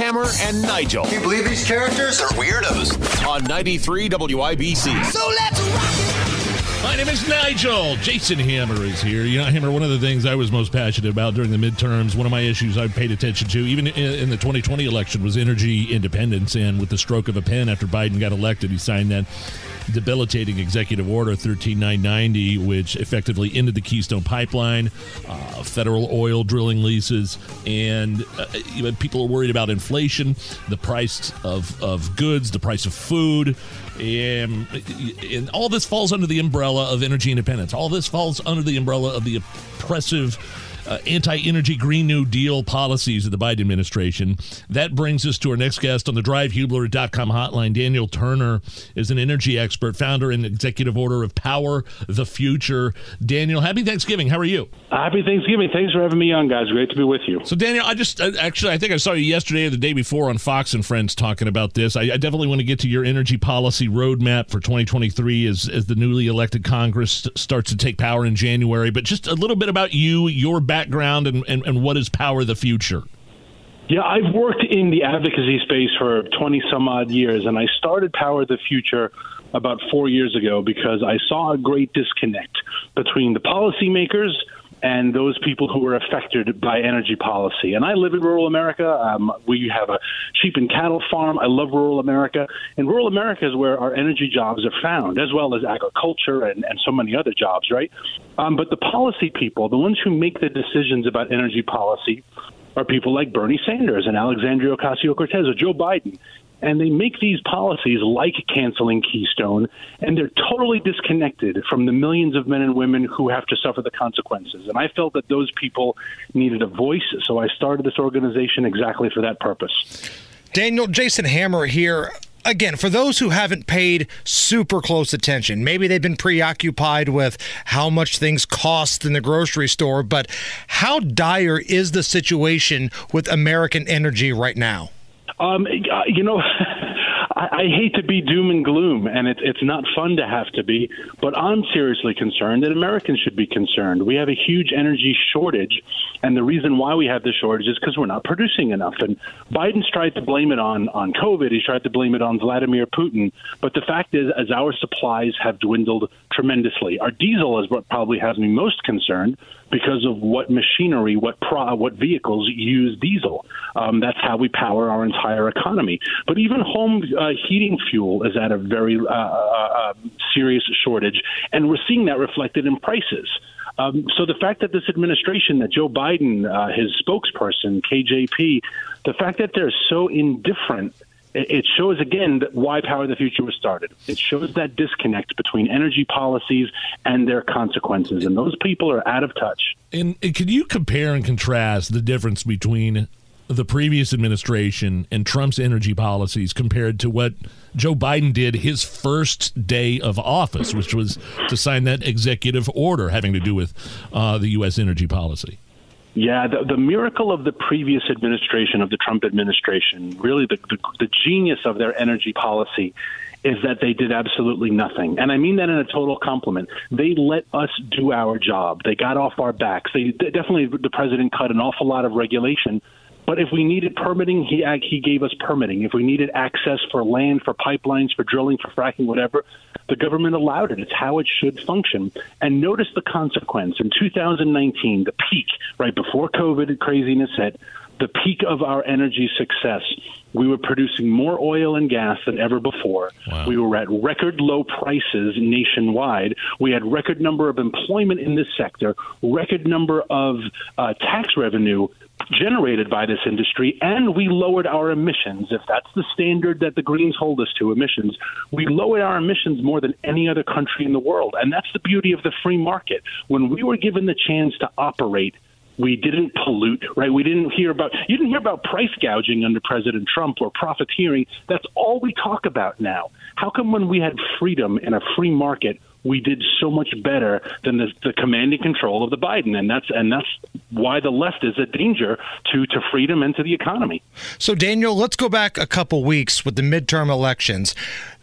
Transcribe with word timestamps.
Hammer 0.00 0.24
and 0.40 0.62
Nigel 0.62 1.04
Can 1.04 1.12
you 1.12 1.20
believe 1.20 1.44
these 1.44 1.62
characters 1.66 2.22
are 2.22 2.28
weirdos? 2.30 3.26
on 3.26 3.44
93 3.44 4.08
WIBC. 4.08 5.04
So 5.04 5.28
let's 5.28 5.60
rock 5.60 6.82
My 6.82 6.96
name 6.96 7.08
is 7.08 7.28
Nigel. 7.28 7.96
Jason 7.96 8.38
Hammer 8.38 8.82
is 8.82 9.02
here. 9.02 9.24
You 9.24 9.40
know, 9.40 9.44
Hammer, 9.44 9.70
one 9.70 9.82
of 9.82 9.90
the 9.90 9.98
things 9.98 10.24
I 10.24 10.36
was 10.36 10.50
most 10.50 10.72
passionate 10.72 11.10
about 11.10 11.34
during 11.34 11.50
the 11.50 11.58
midterms, 11.58 12.16
one 12.16 12.24
of 12.24 12.32
my 12.32 12.40
issues 12.40 12.78
I 12.78 12.88
paid 12.88 13.10
attention 13.10 13.48
to, 13.48 13.58
even 13.58 13.88
in, 13.88 14.14
in 14.14 14.30
the 14.30 14.38
2020 14.38 14.86
election, 14.86 15.22
was 15.22 15.36
energy 15.36 15.92
independence. 15.94 16.54
And 16.56 16.80
with 16.80 16.88
the 16.88 16.96
stroke 16.96 17.28
of 17.28 17.36
a 17.36 17.42
pen 17.42 17.68
after 17.68 17.86
Biden 17.86 18.18
got 18.18 18.32
elected, 18.32 18.70
he 18.70 18.78
signed 18.78 19.10
that 19.10 19.26
debilitating 19.90 20.58
executive 20.58 21.08
order 21.08 21.34
13990, 21.34 22.58
which 22.58 22.96
effectively 22.96 23.50
ended 23.54 23.74
the 23.74 23.80
Keystone 23.80 24.22
Pipeline, 24.22 24.90
uh, 25.28 25.62
federal 25.62 26.08
oil 26.12 26.44
drilling 26.44 26.82
leases, 26.82 27.38
and 27.66 28.24
uh, 28.38 28.92
people 28.98 29.22
are 29.22 29.28
worried 29.28 29.50
about 29.50 29.70
inflation, 29.70 30.36
the 30.68 30.76
price 30.76 31.32
of, 31.44 31.82
of 31.82 32.16
goods, 32.16 32.50
the 32.50 32.58
price 32.58 32.86
of 32.86 32.94
food. 32.94 33.56
And, 33.98 34.66
and 35.30 35.50
all 35.50 35.68
this 35.68 35.84
falls 35.84 36.12
under 36.12 36.26
the 36.26 36.38
umbrella 36.38 36.92
of 36.92 37.02
energy 37.02 37.30
independence. 37.30 37.74
All 37.74 37.90
this 37.90 38.06
falls 38.06 38.40
under 38.46 38.62
the 38.62 38.78
umbrella 38.78 39.14
of 39.14 39.24
the 39.24 39.36
oppressive 39.36 40.38
uh, 40.86 40.98
anti-energy 41.06 41.76
Green 41.76 42.06
New 42.06 42.24
Deal 42.24 42.62
policies 42.62 43.24
of 43.24 43.32
the 43.32 43.38
Biden 43.38 43.60
administration. 43.60 44.36
That 44.68 44.94
brings 44.94 45.26
us 45.26 45.38
to 45.38 45.50
our 45.50 45.56
next 45.56 45.80
guest 45.80 46.08
on 46.08 46.14
the 46.14 46.22
DriveHubler.com 46.22 47.30
hotline. 47.30 47.72
Daniel 47.72 48.08
Turner 48.08 48.60
is 48.94 49.10
an 49.10 49.18
energy 49.18 49.58
expert, 49.58 49.96
founder 49.96 50.30
and 50.30 50.44
executive 50.44 50.96
order 50.96 51.22
of 51.22 51.34
Power 51.34 51.84
the 52.08 52.26
Future. 52.26 52.94
Daniel, 53.24 53.60
happy 53.60 53.84
Thanksgiving. 53.84 54.28
How 54.28 54.38
are 54.38 54.44
you? 54.44 54.68
Happy 54.90 55.22
Thanksgiving. 55.22 55.70
Thanks 55.72 55.92
for 55.92 56.02
having 56.02 56.18
me 56.18 56.32
on, 56.32 56.48
guys. 56.48 56.68
Great 56.70 56.90
to 56.90 56.96
be 56.96 57.04
with 57.04 57.22
you. 57.26 57.40
So, 57.44 57.56
Daniel, 57.56 57.84
I 57.84 57.94
just 57.94 58.20
uh, 58.20 58.32
actually, 58.40 58.72
I 58.72 58.78
think 58.78 58.92
I 58.92 58.96
saw 58.96 59.12
you 59.12 59.24
yesterday 59.24 59.66
or 59.66 59.70
the 59.70 59.76
day 59.76 59.92
before 59.92 60.28
on 60.30 60.38
Fox 60.38 60.74
and 60.74 60.84
Friends 60.84 61.14
talking 61.14 61.48
about 61.48 61.74
this. 61.74 61.96
I, 61.96 62.02
I 62.02 62.16
definitely 62.16 62.48
want 62.48 62.60
to 62.60 62.66
get 62.66 62.78
to 62.80 62.88
your 62.88 63.04
energy 63.04 63.36
policy 63.36 63.88
roadmap 63.88 64.50
for 64.50 64.60
2023 64.60 65.46
as, 65.46 65.68
as 65.68 65.86
the 65.86 65.94
newly 65.94 66.26
elected 66.26 66.64
Congress 66.64 67.26
starts 67.34 67.70
to 67.70 67.76
take 67.76 67.98
power 67.98 68.24
in 68.26 68.34
January. 68.36 68.90
But 68.90 69.04
just 69.04 69.26
a 69.26 69.34
little 69.34 69.56
bit 69.56 69.68
about 69.68 69.92
you, 69.92 70.28
your 70.28 70.60
background, 70.70 71.26
and, 71.26 71.44
and, 71.48 71.66
and 71.66 71.82
what 71.82 71.96
is 71.96 72.08
Power 72.08 72.44
the 72.44 72.54
Future? 72.54 73.02
Yeah, 73.88 74.02
I've 74.02 74.32
worked 74.32 74.62
in 74.62 74.92
the 74.92 75.02
advocacy 75.02 75.58
space 75.64 75.90
for 75.98 76.22
20 76.38 76.62
some 76.70 76.86
odd 76.86 77.10
years, 77.10 77.44
and 77.44 77.58
I 77.58 77.66
started 77.76 78.12
Power 78.12 78.46
the 78.46 78.56
Future 78.68 79.10
about 79.52 79.80
four 79.90 80.08
years 80.08 80.36
ago 80.36 80.62
because 80.62 81.02
I 81.02 81.18
saw 81.26 81.50
a 81.50 81.58
great 81.58 81.92
disconnect 81.92 82.56
between 82.94 83.34
the 83.34 83.40
policymakers 83.40 84.30
and 84.82 85.14
those 85.14 85.38
people 85.44 85.68
who 85.72 85.86
are 85.86 85.96
affected 85.96 86.60
by 86.60 86.80
energy 86.80 87.16
policy. 87.16 87.74
And 87.74 87.84
I 87.84 87.94
live 87.94 88.14
in 88.14 88.20
rural 88.20 88.46
America. 88.46 88.88
Um, 88.88 89.32
we 89.46 89.70
have 89.74 89.90
a 89.90 89.98
sheep 90.40 90.54
and 90.56 90.70
cattle 90.70 91.02
farm. 91.10 91.38
I 91.38 91.46
love 91.46 91.70
rural 91.70 92.00
America. 92.00 92.46
And 92.76 92.88
rural 92.88 93.06
America 93.06 93.46
is 93.46 93.54
where 93.54 93.78
our 93.78 93.94
energy 93.94 94.30
jobs 94.32 94.64
are 94.64 94.82
found, 94.82 95.18
as 95.18 95.32
well 95.32 95.54
as 95.54 95.64
agriculture 95.64 96.44
and, 96.44 96.64
and 96.64 96.80
so 96.84 96.92
many 96.92 97.14
other 97.14 97.32
jobs, 97.36 97.70
right? 97.70 97.90
Um, 98.38 98.56
but 98.56 98.70
the 98.70 98.76
policy 98.76 99.30
people, 99.30 99.68
the 99.68 99.78
ones 99.78 99.98
who 100.02 100.10
make 100.10 100.40
the 100.40 100.48
decisions 100.48 101.06
about 101.06 101.32
energy 101.32 101.62
policy, 101.62 102.24
are 102.76 102.84
people 102.84 103.12
like 103.12 103.32
Bernie 103.32 103.60
Sanders 103.66 104.06
and 104.06 104.16
Alexandria 104.16 104.76
Ocasio 104.76 105.16
Cortez 105.16 105.46
or 105.46 105.54
Joe 105.54 105.74
Biden. 105.74 106.18
And 106.62 106.80
they 106.80 106.90
make 106.90 107.18
these 107.20 107.40
policies 107.42 108.00
like 108.02 108.34
canceling 108.52 109.02
Keystone, 109.02 109.68
and 110.00 110.16
they're 110.16 110.30
totally 110.50 110.80
disconnected 110.80 111.62
from 111.68 111.86
the 111.86 111.92
millions 111.92 112.36
of 112.36 112.46
men 112.46 112.60
and 112.62 112.74
women 112.74 113.04
who 113.04 113.28
have 113.28 113.46
to 113.46 113.56
suffer 113.56 113.82
the 113.82 113.90
consequences. 113.90 114.68
And 114.68 114.76
I 114.76 114.88
felt 114.88 115.14
that 115.14 115.28
those 115.28 115.50
people 115.52 115.96
needed 116.34 116.62
a 116.62 116.66
voice, 116.66 117.02
so 117.24 117.38
I 117.38 117.48
started 117.48 117.86
this 117.86 117.98
organization 117.98 118.64
exactly 118.64 119.10
for 119.10 119.22
that 119.22 119.40
purpose. 119.40 120.10
Daniel, 120.52 120.86
Jason 120.86 121.24
Hammer 121.24 121.66
here. 121.66 122.12
Again, 122.42 122.76
for 122.76 122.88
those 122.88 123.18
who 123.18 123.28
haven't 123.28 123.66
paid 123.66 124.06
super 124.24 124.80
close 124.80 125.12
attention, 125.12 125.62
maybe 125.62 125.86
they've 125.86 126.00
been 126.00 126.16
preoccupied 126.16 127.10
with 127.10 127.36
how 127.66 127.90
much 127.90 128.16
things 128.16 128.46
cost 128.46 129.04
in 129.04 129.12
the 129.12 129.20
grocery 129.20 129.68
store, 129.68 130.02
but 130.02 130.26
how 130.66 131.00
dire 131.00 131.58
is 131.58 131.92
the 131.92 132.02
situation 132.02 132.90
with 133.12 133.30
American 133.30 133.86
energy 133.86 134.32
right 134.32 134.56
now? 134.56 134.90
Um, 135.40 135.66
uh, 135.66 136.02
you 136.06 136.22
know, 136.22 136.38
I, 137.34 137.48
I 137.52 137.64
hate 137.74 137.94
to 137.94 138.02
be 138.02 138.20
doom 138.20 138.50
and 138.50 138.62
gloom, 138.62 139.06
and 139.06 139.26
it, 139.26 139.38
it's 139.40 139.62
not 139.62 139.84
fun 139.96 140.16
to 140.16 140.26
have 140.26 140.48
to 140.52 140.62
be, 140.62 140.90
but 141.20 141.36
I'm 141.36 141.64
seriously 141.72 142.14
concerned, 142.14 142.62
and 142.62 142.76
Americans 142.76 143.20
should 143.20 143.36
be 143.36 143.46
concerned. 143.46 144.02
We 144.02 144.16
have 144.16 144.28
a 144.28 144.34
huge 144.34 144.72
energy 144.76 145.16
shortage, 145.32 145.82
and 146.22 146.36
the 146.36 146.42
reason 146.42 146.76
why 146.76 146.94
we 146.94 147.06
have 147.06 147.22
the 147.22 147.32
shortage 147.32 147.66
is 147.66 147.78
because 147.78 147.96
we're 147.96 148.06
not 148.06 148.24
producing 148.24 148.72
enough. 148.72 148.94
And 148.98 149.18
Biden's 149.50 149.88
tried 149.90 150.14
to 150.16 150.20
blame 150.20 150.52
it 150.52 150.58
on 150.58 150.90
on 150.90 151.14
COVID. 151.14 151.50
He's 151.50 151.64
tried 151.64 151.84
to 151.84 151.90
blame 151.90 152.14
it 152.14 152.20
on 152.20 152.38
Vladimir 152.38 152.86
Putin. 152.86 153.32
But 153.62 153.72
the 153.72 153.82
fact 153.82 154.14
is, 154.14 154.30
as 154.36 154.50
our 154.50 154.74
supplies 154.74 155.32
have 155.42 155.58
dwindled 155.58 156.10
tremendously, 156.32 156.98
our 156.98 157.10
diesel 157.10 157.64
is 157.64 157.70
what 157.70 157.88
probably 157.88 158.18
has 158.18 158.36
me 158.36 158.48
most 158.48 158.82
concerned 158.82 159.38
because 159.70 160.04
of 160.04 160.18
what 160.18 160.50
machinery, 160.50 161.16
what 161.16 161.40
pro, 161.40 161.74
what 161.74 161.94
vehicles 161.94 162.48
use 162.52 162.98
diesel. 163.00 163.46
Um, 163.76 164.00
that's 164.00 164.18
how 164.20 164.36
we 164.36 164.48
power 164.48 164.90
our 164.90 165.04
entire 165.04 165.48
economy. 165.48 166.00
But 166.26 166.38
even 166.38 166.60
home 166.60 167.02
uh, 167.18 167.30
heating 167.48 167.78
fuel 167.90 168.24
is 168.24 168.36
at 168.36 168.52
a 168.52 168.58
very 168.58 168.98
uh, 168.98 169.12
uh, 169.12 169.94
serious 170.34 170.64
shortage, 170.84 171.22
and 171.52 171.68
we're 171.68 171.78
seeing 171.88 172.06
that 172.06 172.18
reflected 172.18 172.66
in 172.66 172.76
prices. 172.76 173.28
Um, 173.78 174.06
so 174.16 174.26
the 174.26 174.34
fact 174.34 174.60
that 174.60 174.72
this 174.72 174.82
administration, 174.88 175.60
that 175.60 175.72
Joe 175.72 175.88
Biden, 175.88 176.44
uh, 176.44 176.68
his 176.68 176.90
spokesperson, 177.02 177.80
KJP, 177.90 178.60
the 179.06 179.14
fact 179.14 179.38
that 179.38 179.52
they're 179.54 179.72
so 179.88 180.08
indifferent 180.08 180.94
it 181.34 181.66
shows 181.76 182.00
again 182.00 182.42
why 182.52 182.80
Power 182.80 183.04
of 183.04 183.08
the 183.08 183.16
Future 183.16 183.44
was 183.44 183.54
started. 183.54 183.92
It 184.06 184.18
shows 184.18 184.54
that 184.54 184.76
disconnect 184.76 185.36
between 185.36 185.68
energy 185.68 186.04
policies 186.04 186.68
and 187.04 187.28
their 187.28 187.42
consequences, 187.42 188.24
and 188.24 188.36
those 188.36 188.56
people 188.60 188.90
are 188.90 189.06
out 189.06 189.22
of 189.22 189.34
touch. 189.34 189.76
And, 189.92 190.16
and 190.22 190.34
can 190.34 190.48
you 190.48 190.64
compare 190.64 191.14
and 191.14 191.24
contrast 191.24 191.92
the 191.92 192.02
difference 192.02 192.42
between 192.42 193.08
the 193.50 193.64
previous 193.64 194.12
administration 194.12 195.08
and 195.10 195.26
Trump's 195.26 195.58
energy 195.58 195.92
policies 195.92 196.52
compared 196.52 197.00
to 197.00 197.10
what 197.10 197.32
Joe 197.74 197.96
Biden 197.96 198.32
did 198.32 198.54
his 198.56 198.84
first 198.84 199.66
day 199.66 199.98
of 199.98 200.20
office, 200.20 200.72
which 200.72 200.94
was 200.94 201.18
to 201.48 201.56
sign 201.56 201.82
that 201.84 202.06
executive 202.06 202.70
order 202.76 203.08
having 203.08 203.32
to 203.32 203.40
do 203.40 203.54
with 203.54 203.74
uh, 204.12 204.38
the 204.38 204.50
U.S. 204.50 204.78
energy 204.78 205.08
policy? 205.08 205.58
Yeah, 206.14 206.48
the, 206.48 206.64
the 206.64 206.76
miracle 206.76 207.30
of 207.30 207.44
the 207.44 207.52
previous 207.52 208.02
administration, 208.10 208.82
of 208.82 208.90
the 208.90 208.96
Trump 208.96 209.24
administration, 209.24 210.16
really 210.18 210.46
the, 210.46 210.56
the, 210.68 210.78
the 210.98 211.08
genius 211.24 211.60
of 211.64 211.78
their 211.78 211.96
energy 211.98 212.32
policy 212.32 212.94
is 213.42 213.56
that 213.62 213.78
they 213.80 213.92
did 213.92 214.12
absolutely 214.12 214.70
nothing. 214.70 215.18
And 215.18 215.32
I 215.32 215.38
mean 215.38 215.56
that 215.56 215.68
in 215.68 215.76
a 215.76 215.84
total 215.84 216.18
compliment. 216.18 216.68
They 216.90 217.14
let 217.16 217.44
us 217.54 217.70
do 217.90 218.12
our 218.12 218.38
job. 218.38 218.82
They 218.84 218.94
got 218.94 219.16
off 219.16 219.38
our 219.38 219.52
backs. 219.52 219.90
They, 219.94 220.12
they 220.18 220.30
definitely 220.30 220.66
the 220.66 220.90
president 220.90 221.32
cut 221.32 221.50
an 221.50 221.60
awful 221.60 221.86
lot 221.86 222.04
of 222.04 222.12
regulation, 222.12 222.82
but 223.26 223.38
if 223.38 223.48
we 223.52 223.64
needed 223.64 223.94
permitting, 223.94 224.44
he 224.44 224.64
he 224.82 225.00
gave 225.00 225.22
us 225.22 225.32
permitting. 225.38 225.82
If 225.82 225.92
we 225.94 226.02
needed 226.02 226.30
access 226.34 226.80
for 226.90 227.04
land, 227.04 227.42
for 227.44 227.54
pipelines, 227.54 228.14
for 228.14 228.24
drilling, 228.24 228.58
for 228.58 228.70
fracking, 228.72 229.06
whatever, 229.06 229.44
the 229.90 229.96
government 229.96 230.34
allowed 230.34 230.72
it. 230.72 230.80
It's 230.80 230.92
how 230.92 231.18
it 231.18 231.28
should 231.28 231.60
function. 231.60 232.10
And 232.40 232.60
notice 232.60 232.88
the 232.94 233.02
consequence. 233.02 233.76
In 233.80 233.90
2019, 233.90 235.04
the 235.04 235.12
peak, 235.30 235.46
right 235.78 235.94
before 235.94 236.30
COVID 236.30 236.78
craziness 236.78 237.30
hit, 237.36 237.60
the 238.00 238.08
peak 238.08 238.40
of 238.46 238.62
our 238.62 238.84
energy 238.84 239.30
success. 239.36 239.82
We 240.32 240.46
were 240.48 240.58
producing 240.58 241.08
more 241.08 241.38
oil 241.40 241.76
and 241.76 241.90
gas 241.90 242.18
than 242.24 242.38
ever 242.38 242.60
before. 242.60 243.10
Wow. 243.30 243.46
We 243.48 243.56
were 243.56 243.76
at 243.76 243.88
record 243.90 244.40
low 244.40 244.64
prices 244.64 245.34
nationwide. 245.36 246.36
We 246.60 246.70
had 246.72 246.84
record 246.84 247.20
number 247.20 247.48
of 247.48 247.58
employment 247.58 248.20
in 248.20 248.36
this 248.36 248.46
sector, 248.56 248.94
record 249.22 249.66
number 249.66 250.02
of 250.08 250.36
uh, 250.78 250.94
tax 250.94 251.36
revenue 251.36 251.88
generated 252.30 252.90
by 252.90 253.06
this 253.06 253.18
industry, 253.26 253.78
and 253.80 254.14
we 254.14 254.28
lowered 254.28 254.66
our 254.66 254.90
emissions. 254.90 255.48
If 255.50 255.62
that's 255.66 255.88
the 255.94 256.04
standard 256.12 256.60
that 256.60 256.74
the 256.74 256.82
Greens 256.82 257.16
hold 257.18 257.40
us 257.40 257.52
to, 257.58 257.72
emissions, 257.72 258.16
we 258.52 258.66
lowered 258.66 259.00
our 259.00 259.16
emissions 259.16 259.62
more 259.62 259.80
than 259.80 259.94
any 260.04 260.28
other 260.28 260.42
country 260.42 260.84
in 260.84 260.92
the 260.92 260.98
world. 260.98 261.34
And 261.40 261.52
that's 261.52 261.66
the 261.72 261.80
beauty 261.80 262.12
of 262.12 262.22
the 262.22 262.32
free 262.42 262.58
market. 262.58 263.02
When 263.28 263.48
we 263.48 263.62
were 263.62 263.76
given 263.76 264.06
the 264.06 264.14
chance 264.14 264.56
to 264.58 264.70
operate, 264.78 265.34
We 265.80 265.96
didn't 265.96 266.34
pollute, 266.34 266.84
right? 266.96 267.12
We 267.12 267.22
didn't 267.22 267.52
hear 267.52 267.70
about 267.70 267.92
you 268.08 268.16
didn't 268.16 268.30
hear 268.30 268.38
about 268.38 268.62
price 268.64 268.90
gouging 269.00 269.44
under 269.44 269.60
President 269.62 270.08
Trump 270.12 270.38
or 270.40 270.50
profiteering. 270.54 271.26
That's 271.48 271.64
all 271.74 272.00
we 272.00 272.12
talk 272.14 272.44
about 272.46 272.80
now. 272.80 273.10
How 273.36 273.50
come 273.50 273.72
when 273.72 273.88
we 273.88 273.98
had 273.98 274.14
freedom 274.38 274.78
and 274.82 274.94
a 274.94 275.00
free 275.16 275.30
market, 275.30 275.80
we 276.04 276.20
did 276.20 276.42
so 276.60 276.70
much 276.70 276.94
better 277.02 277.42
than 277.64 277.76
the, 277.76 277.92
the 278.02 278.12
commanding 278.12 278.60
control 278.60 279.04
of 279.04 279.10
the 279.10 279.18
Biden, 279.18 279.56
and 279.56 279.68
that's 279.68 279.86
and 279.90 280.10
that's 280.10 280.26
why 280.70 281.00
the 281.00 281.10
left 281.10 281.44
is 281.44 281.58
a 281.58 281.66
danger 281.66 282.18
to 282.52 282.66
to 282.66 282.80
freedom 282.90 283.22
and 283.22 283.34
to 283.36 283.42
the 283.42 283.54
economy. 283.54 284.02
So, 284.38 284.54
Daniel, 284.54 284.96
let's 284.96 285.16
go 285.16 285.28
back 285.28 285.58
a 285.58 285.66
couple 285.66 286.04
weeks 286.04 286.44
with 286.44 286.56
the 286.56 286.62
midterm 286.62 287.10
elections. 287.10 287.74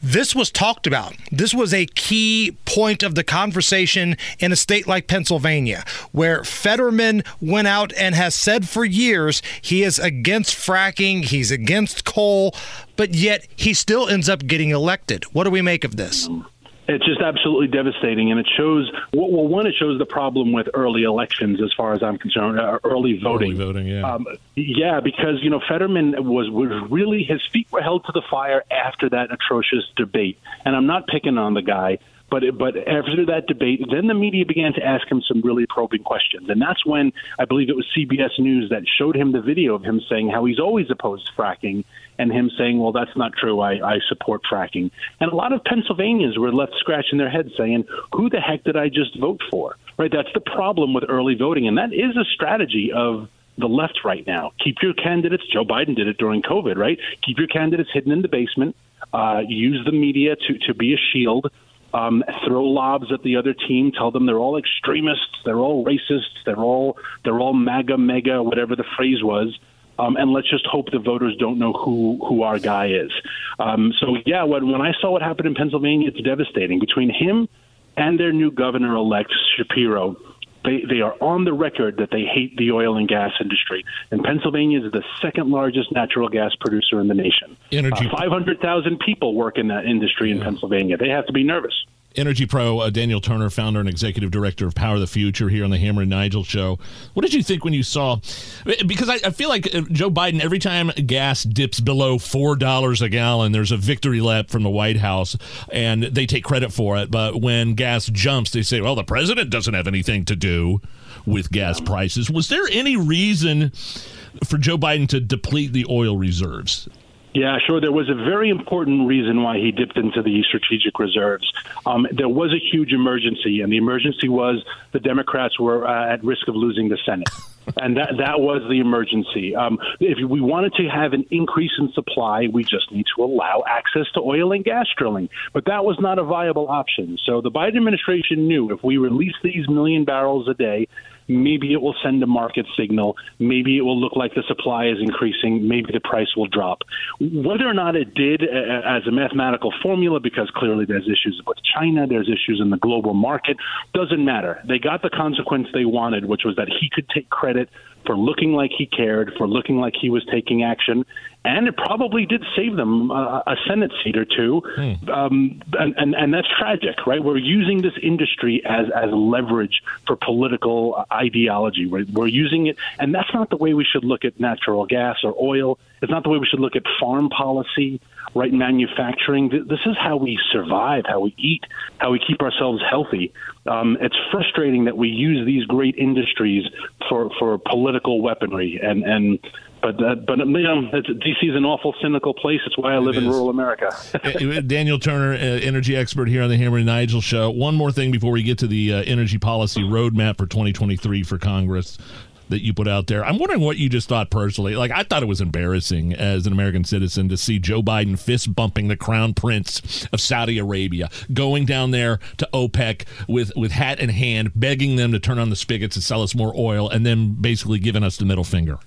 This 0.01 0.35
was 0.35 0.51
talked 0.51 0.85
about. 0.85 1.15
This 1.31 1.53
was 1.53 1.73
a 1.73 1.87
key 1.87 2.55
point 2.65 3.01
of 3.01 3.15
the 3.15 3.23
conversation 3.23 4.15
in 4.39 4.51
a 4.51 4.55
state 4.55 4.87
like 4.87 5.07
Pennsylvania, 5.07 5.83
where 6.11 6.43
Fetterman 6.43 7.23
went 7.41 7.67
out 7.67 7.93
and 7.93 8.13
has 8.13 8.35
said 8.35 8.69
for 8.69 8.85
years 8.85 9.41
he 9.61 9.83
is 9.83 9.97
against 9.97 10.55
fracking, 10.55 11.25
he's 11.25 11.51
against 11.51 12.05
coal, 12.05 12.55
but 12.95 13.15
yet 13.15 13.47
he 13.55 13.73
still 13.73 14.07
ends 14.07 14.29
up 14.29 14.45
getting 14.45 14.69
elected. 14.69 15.23
What 15.33 15.45
do 15.45 15.49
we 15.49 15.61
make 15.61 15.83
of 15.83 15.97
this? 15.97 16.27
Mm. 16.27 16.45
It's 16.87 17.05
just 17.05 17.19
absolutely 17.21 17.67
devastating, 17.67 18.31
and 18.31 18.39
it 18.39 18.47
shows. 18.57 18.89
Well, 19.13 19.47
one, 19.47 19.67
it 19.67 19.75
shows 19.75 19.99
the 19.99 20.05
problem 20.05 20.53
with 20.53 20.69
early 20.73 21.03
elections, 21.03 21.61
as 21.61 21.73
far 21.73 21.93
as 21.93 22.01
I'm 22.01 22.17
concerned, 22.17 22.59
uh, 22.59 22.79
early 22.83 23.19
voting. 23.21 23.51
Early 23.51 23.65
voting, 23.65 23.87
yeah. 23.87 24.13
Um, 24.13 24.25
yeah, 24.55 25.01
because 25.01 25.41
you 25.41 25.49
know 25.49 25.61
Fetterman 25.67 26.25
was 26.25 26.49
was 26.49 26.89
really 26.89 27.23
his 27.23 27.41
feet 27.51 27.67
were 27.71 27.81
held 27.81 28.05
to 28.05 28.11
the 28.13 28.21
fire 28.29 28.63
after 28.71 29.09
that 29.09 29.31
atrocious 29.31 29.83
debate, 29.97 30.39
and 30.63 30.75
I'm 30.75 30.87
not 30.87 31.07
picking 31.07 31.37
on 31.37 31.53
the 31.53 31.61
guy. 31.61 31.99
But 32.29 32.43
but 32.57 32.75
after 32.75 33.25
that 33.27 33.47
debate, 33.47 33.85
then 33.89 34.07
the 34.07 34.13
media 34.13 34.45
began 34.45 34.73
to 34.73 34.83
ask 34.83 35.09
him 35.09 35.21
some 35.21 35.41
really 35.41 35.65
probing 35.65 36.03
questions, 36.03 36.49
and 36.49 36.61
that's 36.61 36.85
when 36.85 37.13
I 37.39 37.45
believe 37.45 37.69
it 37.69 37.75
was 37.75 37.85
CBS 37.95 38.37
News 38.37 38.69
that 38.69 38.83
showed 38.97 39.15
him 39.15 39.31
the 39.31 39.39
video 39.41 39.75
of 39.75 39.83
him 39.83 40.01
saying 40.09 40.29
how 40.29 40.43
he's 40.43 40.59
always 40.59 40.91
opposed 40.91 41.31
fracking, 41.37 41.85
and 42.17 42.31
him 42.31 42.51
saying, 42.57 42.79
"Well, 42.79 42.91
that's 42.91 43.15
not 43.15 43.31
true. 43.33 43.61
I, 43.61 43.95
I 43.95 43.99
support 44.09 44.41
fracking." 44.43 44.91
And 45.21 45.31
a 45.31 45.35
lot 45.35 45.53
of 45.53 45.63
Pennsylvanians 45.63 46.37
were 46.37 46.51
left 46.51 46.73
scratching 46.79 47.17
their 47.17 47.29
heads, 47.29 47.51
saying, 47.55 47.85
"Who 48.13 48.29
the 48.29 48.41
heck 48.41 48.65
did 48.65 48.75
I 48.75 48.89
just 48.89 49.17
vote 49.17 49.41
for?" 49.49 49.77
Right? 49.97 50.11
That's 50.11 50.31
the 50.33 50.41
problem 50.41 50.93
with 50.93 51.05
early 51.07 51.35
voting, 51.35 51.65
and 51.67 51.77
that 51.77 51.93
is 51.93 52.17
a 52.17 52.25
strategy 52.25 52.91
of 52.91 53.29
the 53.57 53.67
left 53.67 54.01
right 54.03 54.27
now. 54.27 54.51
Keep 54.61 54.81
your 54.81 54.93
candidates. 54.93 55.43
Joe 55.51 55.63
Biden 55.63 55.95
did 55.95 56.09
it 56.09 56.17
during 56.17 56.41
COVID, 56.41 56.75
right? 56.75 56.99
Keep 57.21 57.37
your 57.39 57.47
candidates 57.47 57.89
hidden 57.93 58.11
in 58.11 58.21
the 58.21 58.27
basement. 58.27 58.75
Uh, 59.13 59.43
use 59.47 59.85
the 59.85 59.93
media 59.93 60.35
to 60.35 60.57
to 60.67 60.73
be 60.73 60.93
a 60.93 60.97
shield 60.97 61.49
um, 61.97 62.23
throw 62.45 62.63
lobs 62.63 63.11
at 63.11 63.23
the 63.23 63.37
other 63.37 63.53
team, 63.53 63.91
tell 63.91 64.11
them 64.11 64.27
they're 64.27 64.37
all 64.37 64.57
extremists, 64.57 65.37
they're 65.45 65.59
all 65.59 65.83
racists, 65.83 66.37
they're 66.45 66.63
all 66.71 66.97
they're 67.23 67.39
all 67.39 67.53
MAGA, 67.53 67.97
mega, 67.97 68.43
whatever 68.43 68.75
the 68.75 68.85
phrase 68.95 69.23
was. 69.23 69.57
Um, 69.99 70.15
and 70.15 70.31
let's 70.31 70.47
just 70.47 70.67
hope 70.67 70.91
the 70.91 70.99
voters 70.99 71.35
don't 71.37 71.57
know 71.57 71.73
who 71.73 72.19
who 72.27 72.43
our 72.43 72.59
guy 72.59 72.89
is. 72.89 73.11
Um, 73.57 73.93
so 73.99 74.17
yeah, 74.27 74.43
when 74.43 74.71
when 74.71 74.81
I 74.81 74.93
saw 75.01 75.11
what 75.11 75.23
happened 75.23 75.47
in 75.47 75.55
Pennsylvania, 75.55 76.09
it's 76.09 76.21
devastating. 76.21 76.79
Between 76.79 77.09
him 77.09 77.49
and 77.95 78.19
their 78.19 78.31
new 78.31 78.51
governor 78.51 78.93
elect 78.93 79.33
Shapiro, 79.55 80.17
they 80.67 80.83
they 80.87 81.01
are 81.01 81.15
on 81.21 81.45
the 81.45 81.53
record 81.53 81.97
that 81.97 82.11
they 82.11 82.23
hate 82.23 82.55
the 82.57 82.71
oil 82.71 82.97
and 82.97 83.07
gas 83.07 83.31
industry. 83.39 83.85
And 84.11 84.23
Pennsylvania 84.23 84.85
is 84.85 84.91
the 84.91 85.03
second 85.21 85.49
largest 85.49 85.91
natural 85.91 86.29
gas 86.29 86.53
producer 86.59 86.99
in 86.99 87.07
the 87.07 87.13
nation. 87.13 87.57
Energy. 87.71 88.07
Uh, 88.07 88.17
Five 88.17 88.29
hundred 88.29 88.59
thousand 88.59 88.99
people 88.99 89.33
work 89.35 89.57
in 89.57 89.69
that 89.69 89.85
industry 89.85 90.31
in 90.31 90.41
Pennsylvania. 90.41 90.97
They 90.97 91.09
have 91.09 91.25
to 91.27 91.33
be 91.33 91.43
nervous. 91.43 91.73
Energy 92.17 92.45
Pro, 92.45 92.79
uh, 92.79 92.89
Daniel 92.89 93.21
Turner, 93.21 93.49
founder 93.49 93.79
and 93.79 93.87
executive 93.87 94.31
director 94.31 94.65
of 94.65 94.75
Power 94.75 94.95
of 94.95 95.01
the 95.01 95.07
Future 95.07 95.49
here 95.49 95.63
on 95.63 95.69
the 95.69 95.77
Hammer 95.77 96.01
and 96.01 96.09
Nigel 96.09 96.43
show. 96.43 96.79
What 97.13 97.23
did 97.23 97.33
you 97.33 97.43
think 97.43 97.63
when 97.63 97.73
you 97.73 97.83
saw? 97.83 98.19
Because 98.85 99.09
I, 99.09 99.15
I 99.25 99.29
feel 99.29 99.49
like 99.49 99.73
uh, 99.73 99.81
Joe 99.91 100.09
Biden, 100.09 100.41
every 100.41 100.59
time 100.59 100.91
gas 101.05 101.43
dips 101.43 101.79
below 101.79 102.17
$4 102.17 103.01
a 103.01 103.09
gallon, 103.09 103.51
there's 103.51 103.71
a 103.71 103.77
victory 103.77 104.21
lap 104.21 104.49
from 104.49 104.63
the 104.63 104.69
White 104.69 104.97
House 104.97 105.37
and 105.71 106.03
they 106.03 106.25
take 106.25 106.43
credit 106.43 106.73
for 106.73 106.97
it. 106.97 107.11
But 107.11 107.41
when 107.41 107.75
gas 107.75 108.07
jumps, 108.07 108.51
they 108.51 108.63
say, 108.63 108.81
well, 108.81 108.95
the 108.95 109.03
president 109.03 109.49
doesn't 109.49 109.73
have 109.73 109.87
anything 109.87 110.25
to 110.25 110.35
do 110.35 110.81
with 111.25 111.51
gas 111.51 111.79
prices. 111.79 112.29
Was 112.31 112.49
there 112.49 112.67
any 112.71 112.95
reason 112.95 113.71
for 114.43 114.57
Joe 114.57 114.77
Biden 114.77 115.07
to 115.09 115.19
deplete 115.19 115.73
the 115.73 115.85
oil 115.89 116.17
reserves? 116.17 116.87
Yeah, 117.33 117.57
sure. 117.65 117.79
There 117.79 117.91
was 117.91 118.09
a 118.09 118.15
very 118.15 118.49
important 118.49 119.07
reason 119.07 119.43
why 119.43 119.57
he 119.57 119.71
dipped 119.71 119.97
into 119.97 120.23
the 120.23 120.43
strategic 120.43 120.97
reserves. 120.97 121.51
Um, 121.85 122.07
there 122.11 122.29
was 122.29 122.51
a 122.51 122.59
huge 122.59 122.93
emergency, 122.93 123.61
and 123.61 123.71
the 123.71 123.77
emergency 123.77 124.27
was 124.27 124.63
the 124.91 124.99
Democrats 124.99 125.59
were 125.59 125.87
uh, 125.87 126.13
at 126.13 126.23
risk 126.23 126.47
of 126.47 126.55
losing 126.55 126.89
the 126.89 126.97
Senate. 127.05 127.29
and 127.77 127.97
that 127.97 128.13
that 128.17 128.39
was 128.39 128.61
the 128.69 128.79
emergency. 128.79 129.55
Um, 129.55 129.77
if 129.99 130.17
we 130.27 130.39
wanted 130.39 130.73
to 130.75 130.87
have 130.87 131.13
an 131.13 131.25
increase 131.29 131.71
in 131.77 131.91
supply, 131.91 132.47
we 132.51 132.63
just 132.63 132.91
need 132.91 133.05
to 133.15 133.23
allow 133.23 133.63
access 133.67 134.05
to 134.13 134.21
oil 134.21 134.53
and 134.53 134.63
gas 134.63 134.87
drilling. 134.97 135.29
But 135.53 135.65
that 135.65 135.83
was 135.83 135.97
not 135.99 136.17
a 136.19 136.23
viable 136.23 136.69
option. 136.69 137.17
So 137.25 137.41
the 137.41 137.51
Biden 137.51 137.77
administration 137.77 138.47
knew 138.47 138.71
if 138.71 138.83
we 138.83 138.97
release 138.97 139.35
these 139.43 139.67
million 139.67 140.05
barrels 140.05 140.47
a 140.47 140.53
day, 140.53 140.87
maybe 141.27 141.73
it 141.73 141.81
will 141.81 141.95
send 142.03 142.21
a 142.23 142.27
market 142.27 142.65
signal. 142.77 143.17
Maybe 143.39 143.77
it 143.77 143.81
will 143.81 143.99
look 143.99 144.15
like 144.15 144.33
the 144.35 144.43
supply 144.47 144.87
is 144.87 144.97
increasing. 144.99 145.67
Maybe 145.67 145.91
the 145.91 145.99
price 145.99 146.35
will 146.35 146.47
drop. 146.47 146.83
Whether 147.19 147.67
or 147.67 147.73
not 147.73 147.95
it 147.95 148.13
did 148.13 148.43
as 148.43 149.05
a 149.07 149.11
mathematical 149.11 149.73
formula, 149.81 150.19
because 150.19 150.49
clearly 150.55 150.85
there's 150.85 151.07
issues 151.07 151.41
with 151.45 151.57
China, 151.63 152.07
there's 152.07 152.29
issues 152.29 152.59
in 152.61 152.69
the 152.69 152.77
global 152.77 153.13
market, 153.13 153.57
doesn't 153.93 154.23
matter. 154.23 154.61
They 154.67 154.79
got 154.79 155.01
the 155.01 155.09
consequence 155.09 155.67
they 155.73 155.85
wanted, 155.85 156.25
which 156.25 156.41
was 156.45 156.55
that 156.55 156.67
he 156.69 156.89
could 156.93 157.09
take 157.09 157.29
credit 157.29 157.69
for 158.05 158.15
looking 158.15 158.53
like 158.53 158.71
he 158.75 158.85
cared, 158.85 159.33
for 159.37 159.47
looking 159.47 159.79
like 159.79 159.93
he 159.99 160.09
was 160.09 160.25
taking 160.31 160.63
action, 160.63 161.05
and 161.47 161.65
it 161.65 161.77
probably 161.77 162.25
did 162.25 162.43
save 162.57 162.75
them 162.75 163.09
uh, 163.09 163.39
a 163.39 163.55
Senate 163.67 163.93
seat 164.03 164.17
or 164.17 164.25
two. 164.25 164.61
Hmm. 164.75 165.09
Um, 165.09 165.61
and, 165.79 165.95
and, 165.97 166.13
and 166.13 166.33
that's 166.33 166.47
tragic, 166.59 167.07
right? 167.07 167.23
We're 167.23 167.37
using 167.37 167.81
this 167.81 167.93
industry 168.03 168.61
as, 168.65 168.87
as 168.93 169.09
leverage 169.11 169.81
for 170.05 170.17
political 170.17 171.05
ideology. 171.11 171.85
We're, 171.85 172.05
we're 172.11 172.27
using 172.27 172.67
it, 172.67 172.77
and 172.99 173.15
that's 173.15 173.33
not 173.33 173.49
the 173.49 173.55
way 173.55 173.73
we 173.73 173.85
should 173.85 174.03
look 174.03 174.25
at 174.25 174.37
natural 174.41 174.85
gas 174.85 175.19
or 175.23 175.33
oil. 175.41 175.79
It's 176.01 176.11
not 176.11 176.23
the 176.23 176.29
way 176.29 176.37
we 176.37 176.45
should 176.45 176.59
look 176.59 176.75
at 176.75 176.83
farm 176.99 177.29
policy 177.29 178.01
right 178.35 178.51
manufacturing. 178.51 179.47
This 179.49 179.79
is 179.85 179.95
how 179.97 180.17
we 180.17 180.37
survive, 180.51 181.05
how 181.07 181.21
we 181.21 181.33
eat, 181.37 181.63
how 181.97 182.11
we 182.11 182.19
keep 182.19 182.41
ourselves 182.41 182.83
healthy. 182.87 183.33
Um, 183.65 183.97
it's 184.01 184.17
frustrating 184.31 184.85
that 184.85 184.97
we 184.97 185.07
use 185.07 185.45
these 185.45 185.63
great 185.65 185.95
industries 185.95 186.65
for, 187.07 187.31
for 187.39 187.57
political 187.57 188.21
weaponry 188.21 188.79
and 188.83 189.03
and 189.03 189.39
but 189.93 190.03
uh, 190.03 190.15
but 190.15 190.39
you 190.39 190.45
know 190.45 190.81
DC 190.91 191.49
is 191.49 191.55
an 191.55 191.65
awful 191.65 191.95
cynical 192.01 192.33
place. 192.33 192.59
It's 192.65 192.77
why 192.77 192.93
I 192.93 192.97
live 192.97 193.15
in 193.15 193.27
rural 193.27 193.49
America. 193.49 193.95
Daniel 194.67 194.99
Turner, 194.99 195.33
uh, 195.33 195.37
energy 195.37 195.95
expert 195.95 196.27
here 196.27 196.43
on 196.43 196.49
the 196.49 196.57
Hammer 196.57 196.77
and 196.77 196.85
Nigel 196.85 197.21
show. 197.21 197.49
One 197.49 197.75
more 197.75 197.91
thing 197.91 198.11
before 198.11 198.31
we 198.31 198.43
get 198.43 198.57
to 198.59 198.67
the 198.67 198.93
uh, 198.93 199.03
energy 199.03 199.37
policy 199.37 199.81
roadmap 199.81 200.37
for 200.37 200.45
2023 200.45 201.23
for 201.23 201.37
Congress 201.37 201.97
that 202.49 202.63
you 202.63 202.73
put 202.73 202.87
out 202.87 203.07
there. 203.07 203.25
I'm 203.25 203.39
wondering 203.39 203.61
what 203.61 203.77
you 203.77 203.89
just 203.89 204.07
thought 204.07 204.29
personally. 204.29 204.75
Like, 204.75 204.91
I 204.91 205.03
thought 205.03 205.21
it 205.21 205.27
was 205.27 205.41
embarrassing 205.41 206.13
as 206.13 206.47
an 206.47 206.53
American 206.53 206.85
citizen 206.85 207.27
to 207.27 207.35
see 207.35 207.59
Joe 207.59 207.81
Biden 207.81 208.17
fist 208.17 208.55
bumping 208.55 208.87
the 208.87 208.95
crown 208.95 209.33
prince 209.33 210.07
of 210.13 210.21
Saudi 210.21 210.57
Arabia, 210.57 211.09
going 211.33 211.65
down 211.65 211.91
there 211.91 212.19
to 212.37 212.47
OPEC 212.53 213.05
with, 213.27 213.51
with 213.57 213.73
hat 213.73 213.99
in 213.99 214.09
hand, 214.09 214.51
begging 214.55 214.95
them 214.95 215.11
to 215.11 215.19
turn 215.19 215.39
on 215.39 215.49
the 215.49 215.57
spigots 215.57 215.97
and 215.97 216.03
sell 216.03 216.23
us 216.23 216.33
more 216.35 216.53
oil, 216.55 216.89
and 216.89 217.05
then 217.05 217.33
basically 217.33 217.79
giving 217.79 218.03
us 218.03 218.15
the 218.15 218.25
middle 218.25 218.45
finger. 218.45 218.79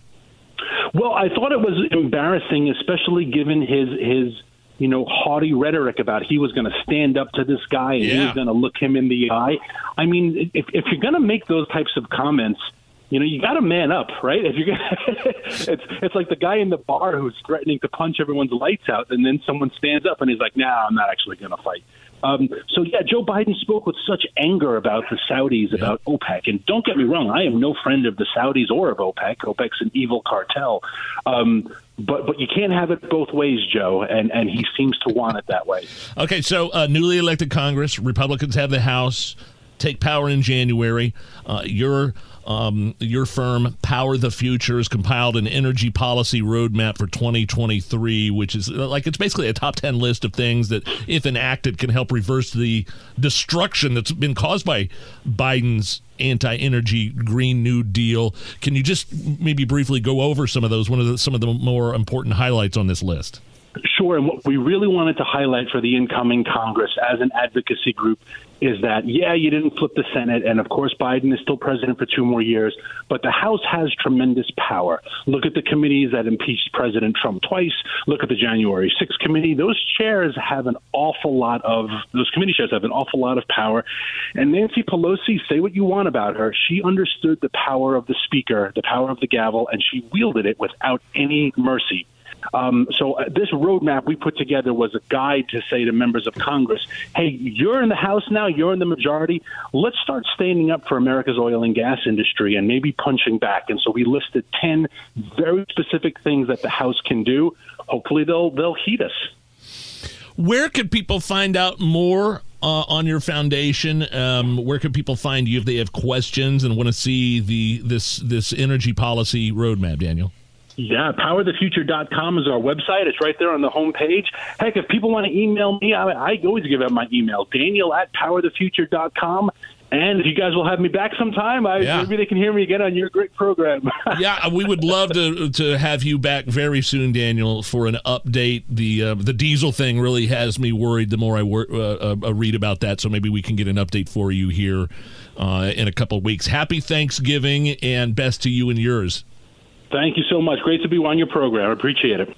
Well, 0.95 1.13
I 1.13 1.29
thought 1.29 1.53
it 1.53 1.61
was 1.61 1.89
embarrassing, 1.91 2.71
especially 2.71 3.25
given 3.27 3.61
his 3.63 3.89
his 4.01 4.43
you 4.79 4.89
know 4.89 5.05
haughty 5.05 5.53
rhetoric 5.53 5.99
about 5.99 6.23
he 6.25 6.39
was 6.39 6.53
going 6.53 6.65
to 6.65 6.83
stand 6.83 7.17
up 7.19 7.31
to 7.33 7.45
this 7.45 7.61
guy 7.71 7.95
and 7.95 8.05
Yeah. 8.05 8.13
he 8.15 8.25
was 8.27 8.35
going 8.35 8.47
to 8.47 8.53
look 8.53 8.77
him 8.79 8.97
in 8.97 9.09
the 9.09 9.31
eye. 9.31 9.59
I 9.97 10.07
mean, 10.07 10.51
if 10.55 10.67
if 10.73 10.85
you're 10.91 11.01
going 11.01 11.15
to 11.15 11.21
make 11.21 11.47
those 11.47 11.69
types 11.69 11.93
of 11.97 12.09
comments, 12.09 12.61
you 13.11 13.19
know, 13.21 13.25
you 13.27 13.41
got 13.41 13.55
to 13.55 13.61
man 13.61 13.93
up, 13.93 14.09
right? 14.23 14.45
If 14.45 14.57
you're 14.57 14.67
gonna, 14.67 14.97
it's 15.47 15.85
it's 16.03 16.15
like 16.15 16.29
the 16.29 16.37
guy 16.37 16.57
in 16.57 16.71
the 16.71 16.79
bar 16.79 17.17
who's 17.19 17.35
threatening 17.47 17.79
to 17.81 17.89
punch 17.89 18.17
everyone's 18.21 18.53
lights 18.53 18.89
out, 18.89 19.07
and 19.11 19.25
then 19.25 19.41
someone 19.47 19.71
stands 19.77 20.07
up 20.07 20.21
and 20.21 20.31
he's 20.31 20.41
like, 20.41 20.57
"Nah, 20.57 20.87
I'm 20.87 20.95
not 20.95 21.11
actually 21.11 21.37
going 21.37 21.51
to 21.51 21.63
fight." 21.63 21.85
Um, 22.23 22.49
so 22.69 22.83
yeah, 22.83 23.03
Joe 23.07 23.25
Biden 23.25 23.55
spoke 23.57 23.87
with 23.87 23.97
such 24.07 24.27
anger 24.37 24.77
about 24.77 25.05
the 25.11 25.19
Saudis, 25.29 25.75
about 25.75 26.03
OPEC, 26.05 26.49
and 26.49 26.65
don't 26.67 26.85
get 26.85 26.97
me 26.97 27.05
wrong, 27.05 27.31
I 27.31 27.45
am 27.45 27.61
no 27.61 27.75
friend 27.83 28.07
of 28.07 28.17
the 28.17 28.27
Saudis 28.37 28.71
or 28.71 28.91
of 28.91 28.99
OPEC. 28.99 29.39
OPEC's 29.39 29.81
an 29.81 29.91
evil 29.95 30.23
cartel, 30.27 30.83
um, 31.27 31.75
but 31.99 32.27
but 32.27 32.39
you 32.39 32.47
can't 32.47 32.73
have 32.73 32.91
it 32.91 33.09
both 33.09 33.33
ways, 33.33 33.61
Joe, 33.73 34.03
and 34.03 34.31
and 34.33 34.49
he 34.49 34.67
seems 34.77 34.99
to 35.01 35.15
want 35.15 35.39
it 35.39 35.47
that 35.49 35.67
way. 35.67 35.87
Okay, 36.17 36.41
so 36.43 36.71
uh, 36.71 36.87
newly 36.89 37.19
elected 37.19 37.51
Congress, 37.51 37.99
Republicans 37.99 38.55
have 38.55 38.71
the 38.71 38.81
House. 38.81 39.37
take 39.79 39.99
power 39.99 40.29
in 40.29 40.43
January. 40.43 41.15
Uh, 41.47 41.63
your 41.65 42.15
um, 42.47 42.95
your 42.99 43.27
firm, 43.27 43.77
Power 43.83 44.17
the 44.17 44.31
Future, 44.31 44.79
has 44.79 44.89
compiled 44.89 45.37
an 45.37 45.47
energy 45.47 45.91
policy 45.91 46.43
roadmap 46.43 46.99
for 46.99 47.07
2023, 47.07 48.31
which 48.31 48.55
is 48.55 48.69
uh, 48.69 48.89
like 48.89 49.07
it's 49.07 49.19
basically 49.19 49.49
a 49.49 49.53
top 49.53 49.77
10 49.77 49.99
list 49.99 50.25
of 50.25 50.33
things 50.33 50.69
that, 50.69 50.83
if 51.07 51.27
enacted, 51.27 51.79
can 51.79 51.91
help 51.91 52.11
reverse 52.11 52.53
the 52.53 52.87
destruction 53.19 53.95
that's 53.95 54.13
been 54.13 54.35
caused 54.35 54.65
by 54.65 54.89
Biden's 55.29 56.03
anti 56.19 56.55
energy 56.57 57.11
Green 57.11 57.63
New 57.63 57.83
Deal. 57.83 58.35
Can 58.61 58.75
you 58.75 58.83
just 58.83 59.13
maybe 59.41 59.65
briefly 59.65 60.01
go 60.01 60.21
over 60.21 60.47
some 60.47 60.65
of 60.65 60.71
those, 60.71 60.89
one 60.89 61.01
of 61.01 61.07
the, 61.07 61.19
some 61.19 61.35
of 61.35 61.41
the 61.41 61.47
more 61.47 61.95
important 61.95 62.35
highlights 62.35 62.77
on 62.77 62.87
this 62.87 63.03
list? 63.03 63.41
Sure. 63.85 64.17
And 64.17 64.27
what 64.27 64.45
we 64.45 64.57
really 64.57 64.89
wanted 64.89 65.17
to 65.19 65.25
highlight 65.25 65.69
for 65.71 65.81
the 65.81 65.97
incoming 65.97 66.45
Congress 66.45 66.91
as 67.09 67.21
an 67.21 67.31
advocacy 67.35 67.93
group 67.93 68.19
is 68.61 68.81
that, 68.83 69.07
yeah, 69.07 69.33
you 69.33 69.49
didn't 69.49 69.79
flip 69.79 69.93
the 69.95 70.05
Senate. 70.13 70.45
And 70.45 70.59
of 70.59 70.69
course, 70.69 70.95
Biden 71.01 71.33
is 71.33 71.41
still 71.41 71.57
president 71.57 71.99
for 71.99 72.05
two 72.05 72.25
more 72.25 72.43
years, 72.43 72.77
but 73.09 73.23
the 73.23 73.31
House 73.31 73.61
has 73.71 73.95
tremendous 73.95 74.51
power. 74.59 75.01
Look 75.27 75.47
at 75.47 75.55
the 75.55 75.63
committees 75.63 76.11
that 76.13 76.27
impeached 76.27 76.71
President 76.73 77.17
Trump 77.17 77.43
twice. 77.49 77.73
Look 78.07 78.23
at 78.23 78.29
the 78.29 78.35
January 78.35 78.93
6th 79.01 79.19
committee. 79.21 79.55
Those 79.55 79.81
chairs 79.97 80.37
have 80.37 80.67
an 80.67 80.77
awful 80.93 81.39
lot 81.39 81.65
of, 81.65 81.89
those 82.13 82.29
committee 82.31 82.53
chairs 82.53 82.71
have 82.73 82.85
an 82.85 82.91
awful 82.91 83.21
lot 83.21 83.39
of 83.39 83.45
power. 83.49 83.85
And 84.35 84.53
Nancy 84.53 84.83
Pelosi, 84.83 85.39
say 85.49 85.61
what 85.61 85.75
you 85.75 85.85
want 85.85 86.09
about 86.09 86.37
her, 86.37 86.53
she 86.69 86.83
understood 86.83 87.39
the 87.41 87.51
power 87.51 87.95
of 87.95 88.07
the 88.07 88.17
speaker, 88.25 88.73
the 88.75 88.83
power 88.83 89.11
of 89.11 89.21
the 89.21 89.29
gavel, 89.29 89.69
and 89.73 89.83
she 89.83 90.07
wielded 90.13 90.45
it 90.45 90.59
without 90.59 91.03
any 91.15 91.53
mercy. 91.57 92.07
Um, 92.53 92.87
so 92.99 93.15
uh, 93.15 93.25
this 93.29 93.51
roadmap 93.51 94.07
we 94.07 94.17
put 94.17 94.37
together 94.37 94.73
was 94.73 94.95
a 94.95 95.01
guide 95.09 95.49
to 95.51 95.61
say 95.71 95.85
to 95.85 95.93
members 95.93 96.27
of 96.27 96.35
Congress, 96.35 96.87
"Hey, 97.15 97.29
you're 97.29 97.83
in 97.83 97.89
the 97.89 97.95
House 97.95 98.25
now. 98.31 98.47
You're 98.47 98.73
in 98.73 98.79
the 98.79 98.87
majority. 98.87 99.43
Let's 99.73 99.99
start 100.03 100.25
standing 100.35 100.71
up 100.71 100.87
for 100.89 100.97
America's 100.97 101.39
oil 101.39 101.63
and 101.65 101.75
gas 101.75 102.01
industry 102.07 102.57
and 102.57 102.67
maybe 102.67 102.93
punching 102.93 103.39
back." 103.39 103.65
And 103.69 103.81
so 103.81 103.91
we 103.91 104.05
listed 104.05 104.45
ten 104.61 104.89
very 105.37 105.65
specific 105.71 106.21
things 106.21 106.49
that 106.49 106.63
the 106.63 106.69
House 106.69 107.01
can 107.05 107.25
do. 107.25 107.57
Hopefully, 107.89 108.25
they'll 108.25 108.51
they'll 108.51 108.75
heed 108.75 109.03
us. 109.03 109.13
Where 110.37 110.69
could 110.71 110.91
people 110.91 111.21
find 111.21 111.57
out 111.57 111.81
more 111.81 112.43
uh, 112.63 112.85
on 112.89 113.07
your 113.07 113.21
foundation? 113.21 114.07
Um, 114.15 114.65
where 114.65 114.79
can 114.79 114.93
people 114.93 115.17
find 115.17 115.47
you 115.47 115.59
if 115.59 115.65
they 115.67 115.77
have 115.77 115.93
questions 115.93 116.65
and 116.65 116.77
want 116.77 116.87
to 116.87 116.93
see 116.93 117.41
the 117.41 117.83
this 117.85 118.17
this 118.17 118.53
energy 118.53 118.93
policy 118.93 119.53
roadmap, 119.53 119.99
Daniel? 119.99 120.33
Yeah, 120.81 121.13
powerthefuture.com 121.13 122.39
is 122.39 122.49
our 122.49 122.59
website. 122.59 123.07
It's 123.07 123.21
right 123.21 123.37
there 123.39 123.53
on 123.53 123.61
the 123.61 123.69
homepage. 123.69 124.27
Heck, 124.59 124.77
if 124.77 124.89
people 124.89 125.11
want 125.11 125.27
to 125.27 125.33
email 125.33 125.79
me, 125.79 125.93
I, 125.93 126.09
I 126.09 126.41
always 126.45 126.65
give 126.67 126.81
out 126.81 126.91
my 126.91 127.07
email, 127.13 127.45
daniel 127.45 127.93
at 127.93 128.13
powerthefuture.com. 128.15 129.51
And 129.93 130.21
if 130.21 130.27
you 130.27 130.35
guys 130.35 130.55
will 130.55 130.67
have 130.67 130.81
me 130.81 130.89
back 130.89 131.13
sometime, 131.19 131.67
I, 131.67 131.81
yeah. 131.81 132.01
maybe 132.03 132.17
they 132.17 132.25
can 132.25 132.37
hear 132.37 132.53
me 132.53 132.63
again 132.63 132.81
on 132.81 132.95
your 132.95 133.11
great 133.11 133.35
program. 133.35 133.91
yeah, 134.19 134.49
we 134.49 134.65
would 134.65 134.85
love 134.85 135.13
to 135.15 135.51
to 135.51 135.77
have 135.77 136.05
you 136.05 136.17
back 136.17 136.45
very 136.45 136.81
soon, 136.81 137.13
Daniel, 137.13 137.65
for 137.65 137.89
an 137.89 137.99
update. 138.07 138.63
The 138.69 139.03
uh, 139.03 139.15
the 139.17 139.33
diesel 139.33 139.73
thing 139.73 140.01
really 140.01 140.29
has 140.29 140.61
me 140.61 140.71
worried. 140.71 141.11
The 141.11 141.17
more 141.17 141.37
I 141.37 141.43
wor- 141.43 141.67
uh, 141.69 142.15
uh, 142.23 142.35
read 142.35 142.55
about 142.55 142.81
that, 142.81 143.01
so 143.01 143.09
maybe 143.09 143.29
we 143.29 143.43
can 143.43 143.57
get 143.57 143.67
an 143.67 143.77
update 143.77 144.09
for 144.09 144.31
you 144.31 144.49
here 144.49 144.87
uh, 145.37 145.73
in 145.75 145.89
a 145.89 145.93
couple 145.93 146.19
of 146.19 146.25
weeks. 146.25 146.47
Happy 146.47 146.79
Thanksgiving 146.79 147.71
and 147.83 148.15
best 148.15 148.45
to 148.45 148.49
you 148.49 148.71
and 148.71 148.79
yours. 148.79 149.25
Thank 149.91 150.17
you 150.17 150.25
so 150.31 150.41
much. 150.41 150.61
Great 150.61 150.83
to 150.83 150.89
be 150.89 150.99
on 150.99 151.19
your 151.19 151.27
program. 151.27 151.71
I 151.71 151.73
appreciate 151.73 152.21
it. 152.21 152.37